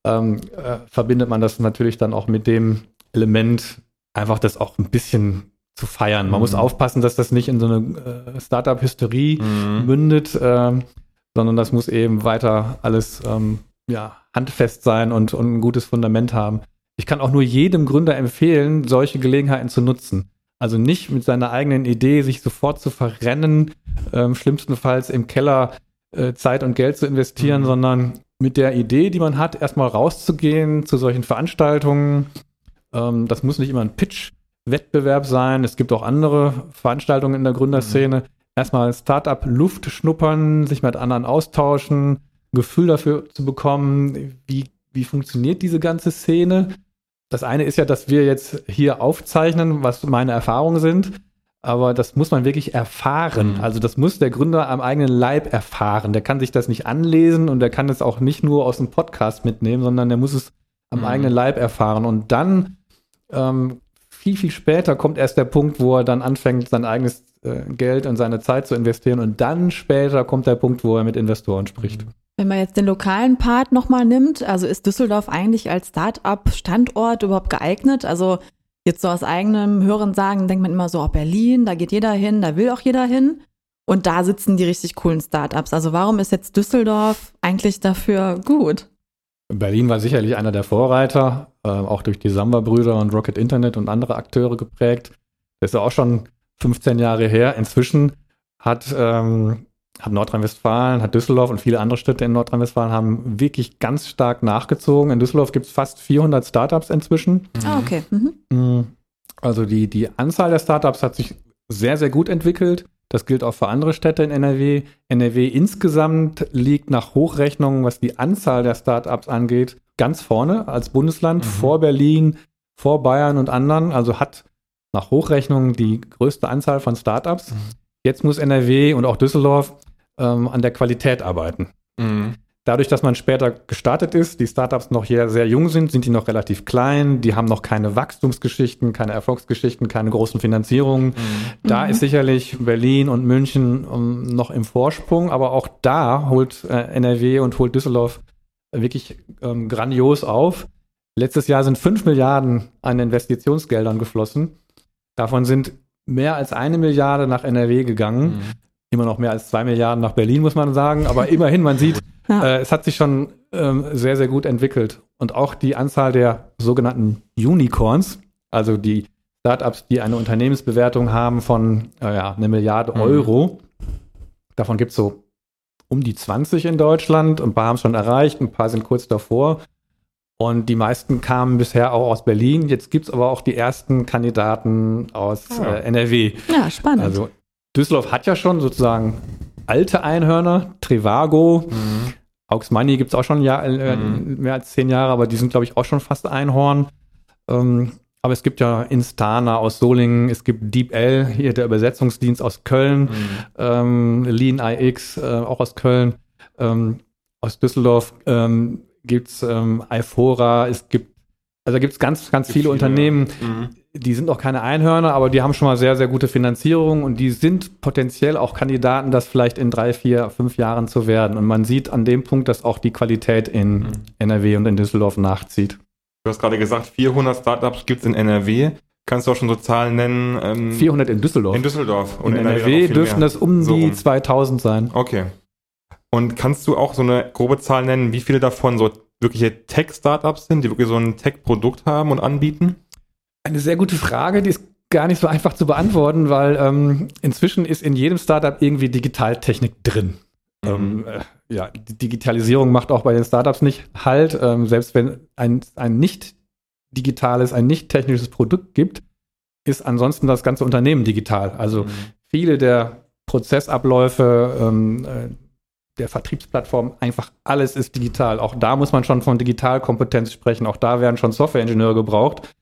[0.06, 2.82] ähm, äh, verbindet man das natürlich dann auch mit dem
[3.12, 3.80] Element,
[4.12, 6.28] einfach das auch ein bisschen zu feiern.
[6.28, 6.42] Man Mhm.
[6.42, 9.86] muss aufpassen, dass das nicht in so eine äh, Startup-Hysterie Mhm.
[9.86, 10.82] mündet, ähm,
[11.34, 13.60] sondern das muss eben weiter alles ähm,
[13.90, 16.60] ja, handfest sein und, und ein gutes Fundament haben.
[16.96, 20.30] Ich kann auch nur jedem Gründer empfehlen, solche Gelegenheiten zu nutzen.
[20.58, 23.72] Also nicht mit seiner eigenen Idee sich sofort zu verrennen,
[24.12, 25.72] ähm, schlimmstenfalls im Keller
[26.16, 27.66] äh, Zeit und Geld zu investieren, Mhm.
[27.66, 32.26] sondern mit der Idee, die man hat, erstmal rauszugehen zu solchen Veranstaltungen.
[32.92, 35.64] Ähm, das muss nicht immer ein Pitch-Wettbewerb sein.
[35.64, 38.24] Es gibt auch andere Veranstaltungen in der Gründerszene.
[38.56, 42.20] Erstmal Startup-Luft schnuppern, sich mit anderen austauschen,
[42.52, 46.68] Gefühl dafür zu bekommen, wie, wie funktioniert diese ganze Szene.
[47.34, 51.10] Das eine ist ja, dass wir jetzt hier aufzeichnen, was meine Erfahrungen sind.
[51.62, 53.54] Aber das muss man wirklich erfahren.
[53.54, 53.60] Mhm.
[53.60, 56.12] Also das muss der Gründer am eigenen Leib erfahren.
[56.12, 58.92] Der kann sich das nicht anlesen und der kann es auch nicht nur aus dem
[58.92, 60.52] Podcast mitnehmen, sondern der muss es
[60.90, 61.06] am Mhm.
[61.06, 62.04] eigenen Leib erfahren.
[62.04, 62.76] Und dann
[63.32, 67.62] ähm, viel, viel später kommt erst der Punkt, wo er dann anfängt, sein eigenes äh,
[67.68, 69.18] Geld und seine Zeit zu investieren.
[69.18, 72.06] Und dann später kommt der Punkt, wo er mit Investoren spricht.
[72.36, 77.50] Wenn man jetzt den lokalen Part nochmal nimmt, also ist Düsseldorf eigentlich als Start-up-Standort überhaupt
[77.50, 78.04] geeignet?
[78.04, 78.38] Also
[78.84, 82.12] jetzt so aus eigenem Hören sagen, denkt man immer so, oh, Berlin, da geht jeder
[82.12, 83.40] hin, da will auch jeder hin.
[83.86, 85.72] Und da sitzen die richtig coolen Startups.
[85.72, 88.88] Also warum ist jetzt Düsseldorf eigentlich dafür gut?
[89.48, 93.88] Berlin war sicherlich einer der Vorreiter, äh, auch durch die Samba-Brüder und Rocket Internet und
[93.88, 95.12] andere Akteure geprägt.
[95.60, 96.28] Das ist ja auch schon
[96.60, 97.56] 15 Jahre her.
[97.56, 98.12] Inzwischen
[98.58, 99.66] hat, ähm,
[100.00, 105.10] hat Nordrhein-Westfalen, hat Düsseldorf und viele andere Städte in Nordrhein-Westfalen haben wirklich ganz stark nachgezogen.
[105.12, 107.48] In Düsseldorf gibt es fast 400 Startups inzwischen.
[107.64, 108.02] Ah, okay.
[108.10, 108.34] Mhm.
[108.50, 108.86] Mm,
[109.40, 111.34] Also die, die Anzahl der Startups hat sich
[111.68, 112.86] sehr, sehr gut entwickelt.
[113.08, 114.82] Das gilt auch für andere Städte in NRW.
[115.08, 121.44] NRW insgesamt liegt nach Hochrechnungen, was die Anzahl der Startups angeht, ganz vorne als Bundesland,
[121.44, 121.48] Mhm.
[121.48, 122.36] vor Berlin,
[122.76, 123.92] vor Bayern und anderen.
[123.92, 124.44] Also hat
[124.92, 127.52] nach Hochrechnungen die größte Anzahl von Startups.
[127.52, 127.56] Mhm.
[128.04, 129.74] Jetzt muss NRW und auch Düsseldorf
[130.18, 131.70] ähm, an der Qualität arbeiten.
[131.98, 132.34] Mhm.
[132.66, 136.10] Dadurch, dass man später gestartet ist, die Startups noch hier sehr jung sind, sind die
[136.10, 141.08] noch relativ klein, die haben noch keine Wachstumsgeschichten, keine Erfolgsgeschichten, keine großen Finanzierungen.
[141.08, 141.14] Mhm.
[141.62, 141.90] Da Mhm.
[141.90, 147.40] ist sicherlich Berlin und München um, noch im Vorsprung, aber auch da holt äh, NRW
[147.40, 148.22] und holt Düsseldorf
[148.74, 150.66] wirklich ähm, grandios auf.
[151.18, 154.58] Letztes Jahr sind 5 Milliarden an Investitionsgeldern geflossen.
[155.16, 155.72] Davon sind
[156.06, 158.36] mehr als eine Milliarde nach NRW gegangen.
[158.36, 158.40] Mhm.
[158.90, 161.06] Immer noch mehr als zwei Milliarden nach Berlin, muss man sagen.
[161.06, 162.44] Aber immerhin, man sieht, Ja.
[162.44, 165.00] äh, es hat sich schon ähm, sehr, sehr gut entwickelt.
[165.18, 168.18] Und auch die Anzahl der sogenannten Unicorns,
[168.50, 169.06] also die
[169.40, 173.00] Startups, die eine Unternehmensbewertung haben von äh, ja, eine Milliarde Mhm.
[173.00, 173.58] Euro.
[174.56, 175.24] Davon gibt es so
[175.88, 177.40] um die 20 in Deutschland.
[177.40, 179.60] Ein paar haben es schon erreicht, ein paar sind kurz davor.
[180.38, 182.68] Und die meisten kamen bisher auch aus Berlin.
[182.68, 185.76] Jetzt gibt es aber auch die ersten Kandidaten aus Ah.
[185.76, 186.32] äh, NRW.
[186.52, 187.02] Ja, spannend.
[187.02, 187.28] Also
[187.76, 189.14] Düsseldorf hat ja schon sozusagen
[189.66, 192.14] alte Einhörner, Trivago, Mhm.
[192.70, 194.36] Money gibt es auch schon Jahr, äh, Mhm.
[194.40, 196.86] mehr als zehn Jahre, aber die sind, glaube ich, auch schon fast Einhorn.
[197.48, 197.92] Ähm,
[198.22, 203.02] aber es gibt ja Instana aus Solingen, es gibt DeepL, hier der Übersetzungsdienst aus Köln,
[203.02, 203.08] Mhm.
[203.58, 206.14] ähm, Lean IX, äh, auch aus Köln.
[206.58, 207.00] Ähm,
[207.40, 211.14] aus Düsseldorf ähm, gibt es ähm, Eifora, es gibt,
[211.64, 213.68] also gibt es ganz, ganz viele, viele Unternehmen, mhm.
[213.92, 217.18] die sind auch keine Einhörner, aber die haben schon mal sehr, sehr gute Finanzierung und
[217.20, 221.36] die sind potenziell auch Kandidaten, das vielleicht in drei, vier, fünf Jahren zu werden.
[221.36, 223.92] Und man sieht an dem Punkt, dass auch die Qualität in mhm.
[224.18, 225.78] NRW und in Düsseldorf nachzieht.
[226.24, 228.70] Du hast gerade gesagt, 400 Startups gibt es in NRW.
[229.06, 230.38] Kannst du auch schon so Zahlen nennen?
[230.42, 231.56] Ähm, 400 in Düsseldorf.
[231.56, 232.18] In Düsseldorf.
[232.20, 234.90] Und in NRW, NRW dürften das um so die 2000 sein.
[234.94, 235.24] Okay.
[236.14, 238.88] Und kannst du auch so eine grobe Zahl nennen, wie viele davon so
[239.20, 242.76] wirkliche Tech-Startups sind, die wirklich so ein Tech-Produkt haben und anbieten?
[243.42, 247.64] Eine sehr gute Frage, die ist gar nicht so einfach zu beantworten, weil ähm, inzwischen
[247.64, 250.14] ist in jedem Startup irgendwie Digitaltechnik drin.
[250.64, 250.70] Mhm.
[250.70, 251.20] Ähm, äh,
[251.52, 254.38] ja, die Digitalisierung macht auch bei den Startups nicht Halt.
[254.40, 256.36] Ähm, selbst wenn ein, ein nicht
[256.92, 259.02] digitales, ein nicht technisches Produkt gibt,
[259.66, 261.50] ist ansonsten das ganze Unternehmen digital.
[261.50, 261.88] Also mhm.
[262.28, 265.43] viele der Prozessabläufe, ähm, äh,
[265.98, 268.40] der Vertriebsplattform, einfach alles ist digital.
[268.40, 270.66] Auch da muss man schon von Digitalkompetenz sprechen.
[270.66, 272.54] Auch da werden schon Softwareingenieure gebraucht.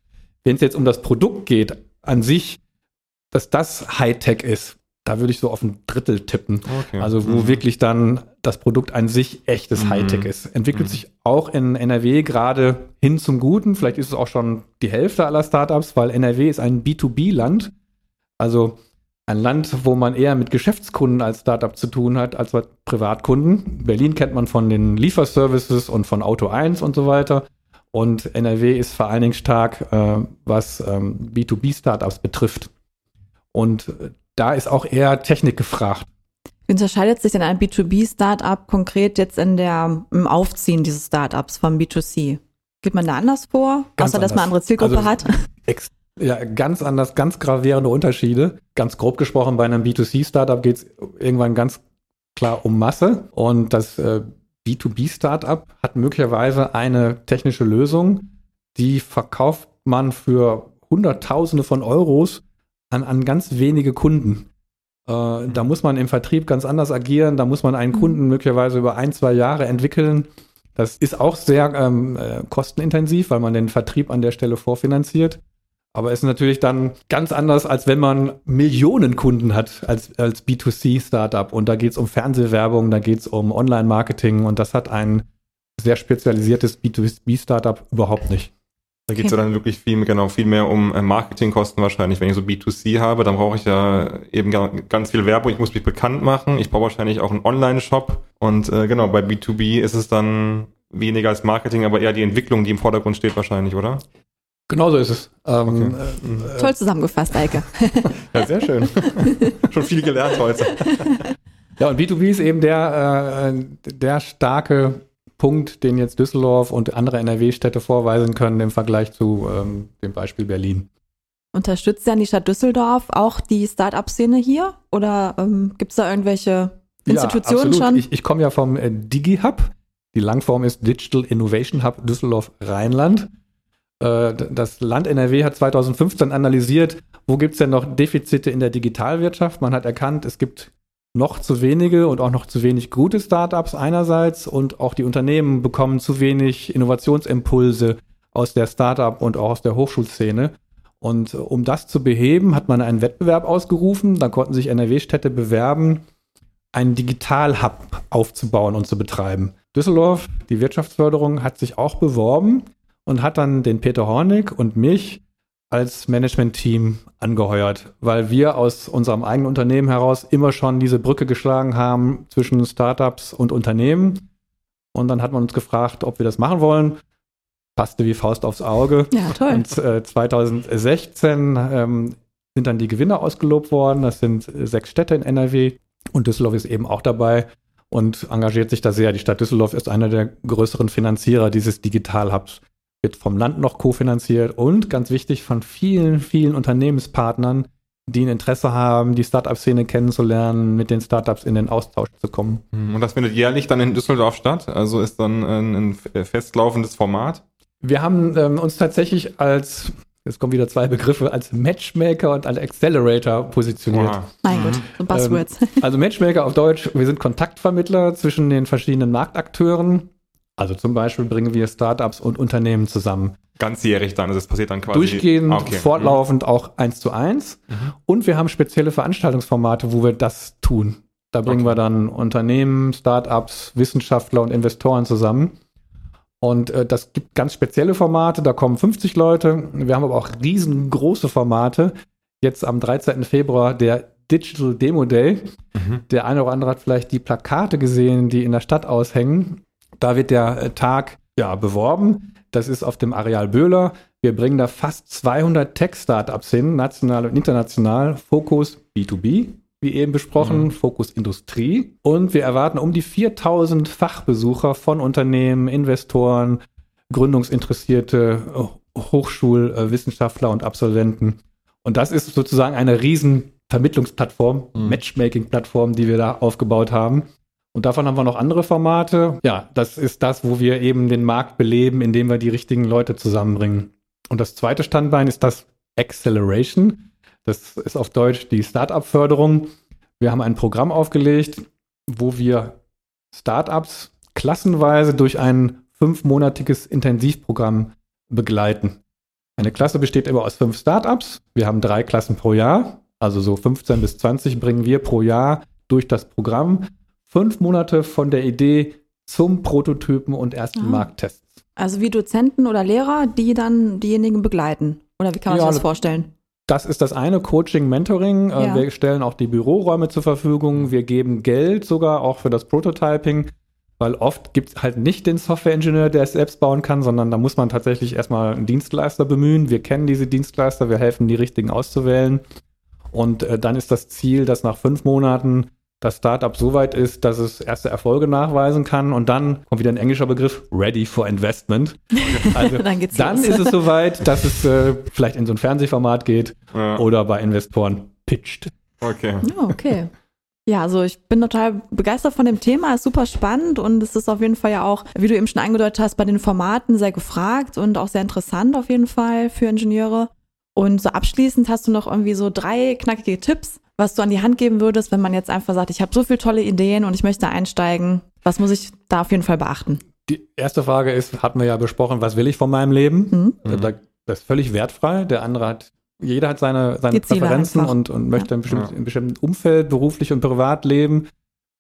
[0.45, 2.61] Wenn es jetzt um das Produkt geht, an sich,
[3.31, 6.61] dass das Hightech ist, da würde ich so auf ein Drittel tippen.
[6.88, 7.01] Okay.
[7.01, 7.49] Also wo mhm.
[7.49, 9.90] wirklich dann das Produkt an sich echtes mhm.
[9.90, 10.47] Hightech ist.
[10.47, 10.90] Entwickelt mhm.
[10.90, 13.75] sich auch in NRW gerade hin zum Guten.
[13.75, 17.73] Vielleicht ist es auch schon die Hälfte aller Startups, weil NRW ist ein B2B-Land.
[18.38, 18.79] Also
[19.26, 23.85] ein Land, wo man eher mit Geschäftskunden als Startup zu tun hat, als mit Privatkunden.
[23.85, 27.44] Berlin kennt man von den Lieferservices und von Auto 1 und so weiter.
[27.92, 32.70] Und NRW ist vor allen Dingen stark, äh, was ähm, B2B-Startups betrifft.
[33.52, 36.04] Und äh, da ist auch eher Technik gefragt.
[36.66, 41.76] Wie unterscheidet sich denn ein B2B-Startup konkret jetzt in der, im Aufziehen dieses Startups vom
[41.76, 42.38] B2C?
[42.82, 44.30] Geht man da anders vor, ganz außer anders.
[44.30, 45.24] dass man andere Zielgruppe also, hat?
[46.20, 48.59] Ja, ganz anders, ganz gravierende Unterschiede.
[48.75, 50.87] Ganz grob gesprochen, bei einem B2C-Startup geht es
[51.18, 51.81] irgendwann ganz
[52.37, 53.29] klar um Masse.
[53.33, 54.22] Und das äh,
[54.66, 58.29] B2B-Startup hat möglicherweise eine technische Lösung,
[58.77, 62.42] die verkauft man für Hunderttausende von Euros
[62.90, 64.51] an, an ganz wenige Kunden.
[65.09, 68.01] Äh, da muss man im Vertrieb ganz anders agieren, da muss man einen mhm.
[68.01, 70.29] Kunden möglicherweise über ein, zwei Jahre entwickeln.
[70.75, 75.40] Das ist auch sehr ähm, äh, kostenintensiv, weil man den Vertrieb an der Stelle vorfinanziert.
[75.94, 80.46] Aber es ist natürlich dann ganz anders, als wenn man Millionen Kunden hat als, als
[80.46, 81.52] B2C-Startup.
[81.52, 85.24] Und da geht es um Fernsehwerbung, da geht es um Online-Marketing und das hat ein
[85.81, 88.55] sehr spezialisiertes B2B-Startup überhaupt nicht.
[89.09, 92.20] Da geht es ja dann wirklich viel, genau, viel mehr um äh, Marketingkosten wahrscheinlich.
[92.20, 94.50] Wenn ich so B2C habe, dann brauche ich ja eben
[94.88, 95.52] ganz viel Werbung.
[95.52, 96.59] Ich muss mich bekannt machen.
[96.59, 98.22] Ich brauche wahrscheinlich auch einen Online-Shop.
[98.38, 102.64] Und äh, genau, bei B2B ist es dann weniger als Marketing, aber eher die Entwicklung,
[102.64, 103.98] die im Vordergrund steht wahrscheinlich, oder?
[104.72, 105.30] Genau so ist es.
[105.46, 106.56] Ähm, okay.
[106.56, 107.62] äh, Toll zusammengefasst, Eike.
[108.32, 108.88] ja, sehr schön.
[109.70, 110.64] Schon viel gelernt heute.
[111.78, 115.02] ja, und B2B ist eben der, äh, der starke
[115.37, 120.46] Punkt, den jetzt Düsseldorf und andere NRW-Städte vorweisen können im Vergleich zu ähm, dem Beispiel
[120.46, 120.88] Berlin.
[121.54, 124.72] Unterstützt dann die Stadt Düsseldorf auch die Start-up-Szene hier?
[124.90, 127.96] Oder ähm, gibt es da irgendwelche Institutionen ja, schon?
[127.96, 129.70] Ich, ich komme ja vom äh, DigiHub.
[130.14, 133.24] Die Langform ist Digital Innovation Hub Düsseldorf Rheinland.
[133.24, 133.41] Äh,
[134.03, 139.61] das Land NRW hat 2015 analysiert, wo gibt es denn noch Defizite in der Digitalwirtschaft.
[139.61, 140.73] Man hat erkannt, es gibt
[141.15, 145.62] noch zu wenige und auch noch zu wenig gute Startups einerseits und auch die Unternehmen
[145.62, 147.99] bekommen zu wenig Innovationsimpulse
[148.33, 150.53] aus der Startup und auch aus der Hochschulszene.
[150.99, 154.19] Und um das zu beheben, hat man einen Wettbewerb ausgerufen.
[154.19, 156.01] Da konnten sich NRW-Städte bewerben,
[156.73, 159.53] einen Digital-Hub aufzubauen und zu betreiben.
[159.77, 162.62] Düsseldorf, die Wirtschaftsförderung, hat sich auch beworben
[163.05, 165.23] und hat dann den Peter Hornig und mich
[165.71, 171.77] als Management-Team angeheuert, weil wir aus unserem eigenen Unternehmen heraus immer schon diese Brücke geschlagen
[171.77, 174.29] haben zwischen Startups und Unternehmen.
[174.93, 176.99] Und dann hat man uns gefragt, ob wir das machen wollen.
[177.75, 179.07] Passte wie Faust aufs Auge.
[179.15, 179.55] Ja, toll.
[179.55, 182.15] Und äh, 2016 ähm,
[182.55, 184.03] sind dann die Gewinner ausgelobt worden.
[184.03, 185.79] Das sind sechs Städte in NRW
[186.12, 187.47] und Düsseldorf ist eben auch dabei
[187.88, 189.12] und engagiert sich da sehr.
[189.12, 192.61] Die Stadt Düsseldorf ist einer der größeren Finanzierer dieses Digital-Hubs
[193.03, 197.67] wird vom Land noch kofinanziert und ganz wichtig von vielen, vielen Unternehmenspartnern,
[198.07, 202.61] die ein Interesse haben, die Startup-Szene kennenzulernen, mit den Startups in den Austausch zu kommen.
[202.73, 204.69] Hm, und das findet jährlich dann in Düsseldorf statt?
[204.69, 207.45] Also ist dann ein, ein festlaufendes Format?
[207.81, 209.93] Wir haben ähm, uns tatsächlich als,
[210.25, 214.15] jetzt kommen wieder zwei Begriffe, als Matchmaker und als Accelerator positioniert.
[214.15, 214.23] Wow.
[214.45, 215.61] Mein Gott, so Buzzwords.
[215.61, 220.11] Ähm, also Matchmaker auf Deutsch, wir sind Kontaktvermittler zwischen den verschiedenen Marktakteuren
[220.57, 223.37] also zum Beispiel bringen wir Startups und Unternehmen zusammen.
[223.59, 224.99] Ganzjährig dann, also das passiert dann quasi.
[224.99, 225.77] Durchgehend, okay.
[225.77, 226.49] fortlaufend mhm.
[226.49, 227.61] auch eins zu eins.
[227.69, 227.93] Mhm.
[228.07, 231.05] Und wir haben spezielle Veranstaltungsformate, wo wir das tun.
[231.33, 231.71] Da bringen Okay.
[231.71, 235.59] wir dann Unternehmen, Startups, Wissenschaftler und Investoren zusammen.
[236.41, 239.69] Und äh, das gibt ganz spezielle Formate, da kommen 50 Leute.
[239.73, 241.93] Wir haben aber auch riesengroße Formate.
[242.43, 243.23] Jetzt am 13.
[243.25, 245.41] Februar der Digital Demo Day.
[245.75, 246.01] Mhm.
[246.11, 249.62] Der eine oder andere hat vielleicht die Plakate gesehen, die in der Stadt aushängen.
[250.00, 252.35] Da wird der äh, Tag ja, beworben.
[252.50, 253.92] Das ist auf dem Areal Böhler.
[254.20, 258.16] Wir bringen da fast 200 Tech-Startups hin, national und international.
[258.16, 259.48] Fokus B2B,
[259.81, 260.70] wie eben besprochen, Mhm.
[260.70, 261.96] Fokus Industrie.
[262.02, 266.61] Und wir erwarten um die 4000 Fachbesucher von Unternehmen, Investoren,
[267.12, 271.38] Gründungsinteressierte, äh, Hochschulwissenschaftler und Absolventen.
[271.83, 274.88] Und das ist sozusagen eine riesen Vermittlungsplattform, Mhm.
[274.88, 277.22] Matchmaking-Plattform, die wir da aufgebaut haben.
[277.74, 279.38] Und davon haben wir noch andere Formate.
[279.44, 283.16] Ja, das ist das, wo wir eben den Markt beleben, indem wir die richtigen Leute
[283.16, 283.94] zusammenbringen.
[284.28, 285.66] Und das zweite Standbein ist das
[285.98, 287.12] Acceleration.
[287.44, 289.68] Das ist auf Deutsch die Startup-Förderung.
[290.20, 291.62] Wir haben ein Programm aufgelegt,
[292.06, 292.80] wo wir
[293.35, 297.92] Startups klassenweise durch ein fünfmonatiges Intensivprogramm
[298.28, 299.00] begleiten.
[299.56, 301.42] Eine Klasse besteht immer aus fünf Startups.
[301.54, 305.62] Wir haben drei Klassen pro Jahr, also so 15 bis 20 bringen wir pro Jahr
[305.88, 306.87] durch das Programm.
[307.33, 310.83] Fünf Monate von der Idee zum Prototypen und ersten Ah.
[310.90, 311.64] Markttests.
[311.75, 315.01] Also wie Dozenten oder Lehrer, die dann diejenigen begleiten.
[315.18, 316.35] Oder wie kann man Ja, sich das das- vorstellen?
[316.66, 318.51] Das ist das eine, Coaching, Mentoring.
[318.51, 318.75] Äh, Ja.
[318.75, 320.90] Wir stellen auch die Büroräume zur Verfügung.
[320.90, 323.47] Wir geben Geld sogar auch für das Prototyping,
[323.99, 327.38] weil oft gibt es halt nicht den Softwareingenieur, der es selbst bauen kann, sondern da
[327.38, 329.71] muss man tatsächlich erstmal einen Dienstleister bemühen.
[329.71, 332.40] Wir kennen diese Dienstleister, wir helfen, die richtigen auszuwählen.
[333.11, 335.68] Und äh, dann ist das Ziel, dass nach fünf Monaten
[336.03, 339.91] das Startup so weit ist, dass es erste Erfolge nachweisen kann und dann kommt wieder
[339.91, 341.97] ein englischer Begriff, ready for investment.
[342.55, 343.47] Also Dann geht's dann los.
[343.47, 346.99] ist es soweit, dass es äh, vielleicht in so ein Fernsehformat geht Ja.
[346.99, 348.69] oder bei Investoren pitcht.
[349.01, 349.37] Okay.
[349.57, 350.09] Ja, okay.
[350.69, 354.29] Ja, also ich bin total begeistert von dem Thema, ist super spannend und es ist
[354.29, 357.11] auf jeden Fall ja auch, wie du eben schon angedeutet hast, bei den Formaten sehr
[357.11, 360.29] gefragt und auch sehr interessant auf jeden Fall für Ingenieure.
[360.75, 364.40] Und so abschließend hast du noch irgendwie so drei knackige Tipps, was du an die
[364.42, 367.14] Hand geben würdest, wenn man jetzt einfach sagt, ich habe so viele tolle Ideen und
[367.14, 368.20] ich möchte einsteigen.
[368.42, 369.98] Was muss ich da auf jeden Fall beachten?
[370.31, 373.31] Die erste Frage ist, hatten wir ja besprochen, was will ich von meinem Leben?
[373.31, 373.55] Hm?
[373.64, 373.81] Mhm.
[373.81, 373.92] Da,
[374.24, 375.24] das ist völlig wertfrei.
[375.24, 378.88] Der andere hat, jeder hat seine, seine Präferenzen und, und möchte Ja.
[378.88, 381.28] in bestimmten Umfeld, beruflich und privat leben.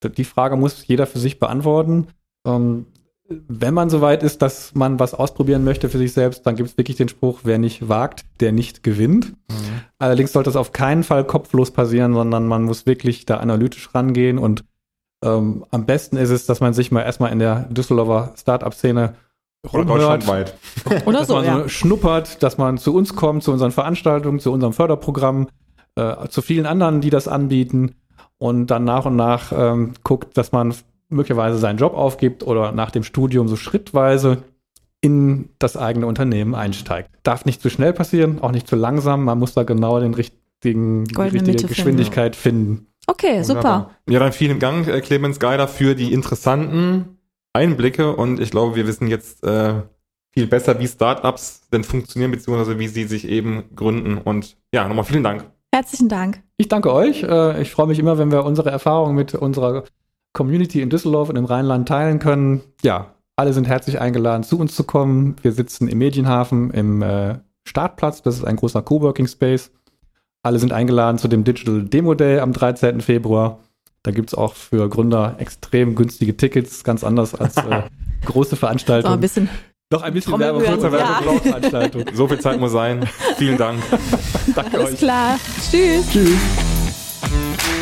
[0.04, 2.08] Die Frage muss jeder für sich beantworten.
[2.44, 2.86] Ähm,
[3.48, 6.70] wenn man so weit ist, dass man was ausprobieren möchte für sich selbst, dann gibt
[6.70, 9.30] es wirklich den Spruch, wer nicht wagt, der nicht gewinnt.
[9.50, 9.80] Mhm.
[9.98, 14.38] Allerdings sollte es auf keinen Fall kopflos passieren, sondern man muss wirklich da analytisch rangehen
[14.38, 14.64] und
[15.24, 19.14] ähm, am besten ist es, dass man sich mal erstmal in der Düsseldorfer Startup-Szene
[19.70, 20.54] Oder deutschlandweit.
[21.06, 21.68] Oder dass so, man ja.
[21.68, 25.48] schnuppert, dass man zu uns kommt, zu unseren Veranstaltungen, zu unserem Förderprogramm,
[25.94, 27.94] äh, zu vielen anderen, die das anbieten
[28.38, 30.74] und dann nach und nach ähm, guckt, dass man
[31.12, 34.42] möglicherweise seinen Job aufgibt oder nach dem Studium so schrittweise
[35.00, 37.10] in das eigene Unternehmen einsteigt.
[37.22, 39.24] Darf nicht zu schnell passieren, auch nicht zu langsam.
[39.24, 42.86] Man muss da genau den richtigen, die richtige Mitte Geschwindigkeit finden.
[43.06, 43.62] Okay, super.
[43.62, 43.90] Wunderbar.
[44.08, 47.18] Ja, dann vielen Dank, äh, Clemens Geider, für die interessanten
[47.52, 49.82] Einblicke und ich glaube, wir wissen jetzt äh,
[50.32, 54.18] viel besser, wie Startups denn funktionieren, beziehungsweise wie sie sich eben gründen.
[54.18, 55.44] Und ja, nochmal vielen Dank.
[55.74, 56.42] Herzlichen Dank.
[56.56, 57.22] Ich danke euch.
[57.22, 59.84] Äh, Ich freue mich immer, wenn wir unsere Erfahrungen mit unserer
[60.32, 62.62] Community in Düsseldorf und im Rheinland teilen können.
[62.82, 65.36] Ja, alle sind herzlich eingeladen, zu uns zu kommen.
[65.42, 68.22] Wir sitzen im Medienhafen im äh, Startplatz.
[68.22, 69.70] Das ist ein großer Coworking Space.
[70.42, 73.00] Alle sind eingeladen zu dem Digital Demo Day am 13.
[73.00, 73.60] Februar.
[74.02, 77.82] Da gibt es auch für Gründer extrem günstige Tickets, ganz anders als äh,
[78.24, 79.20] große So ein Veranstaltungen.
[79.20, 79.48] bisschen.
[79.92, 80.74] Noch ein bisschen Werbung für ja.
[80.74, 82.04] unsere Veranstaltung.
[82.14, 83.06] So viel Zeit muss sein.
[83.36, 83.78] Vielen Dank.
[84.54, 84.98] Danke Alles euch.
[84.98, 85.38] klar.
[85.70, 86.08] Tschüss.
[86.10, 87.81] Tschüss.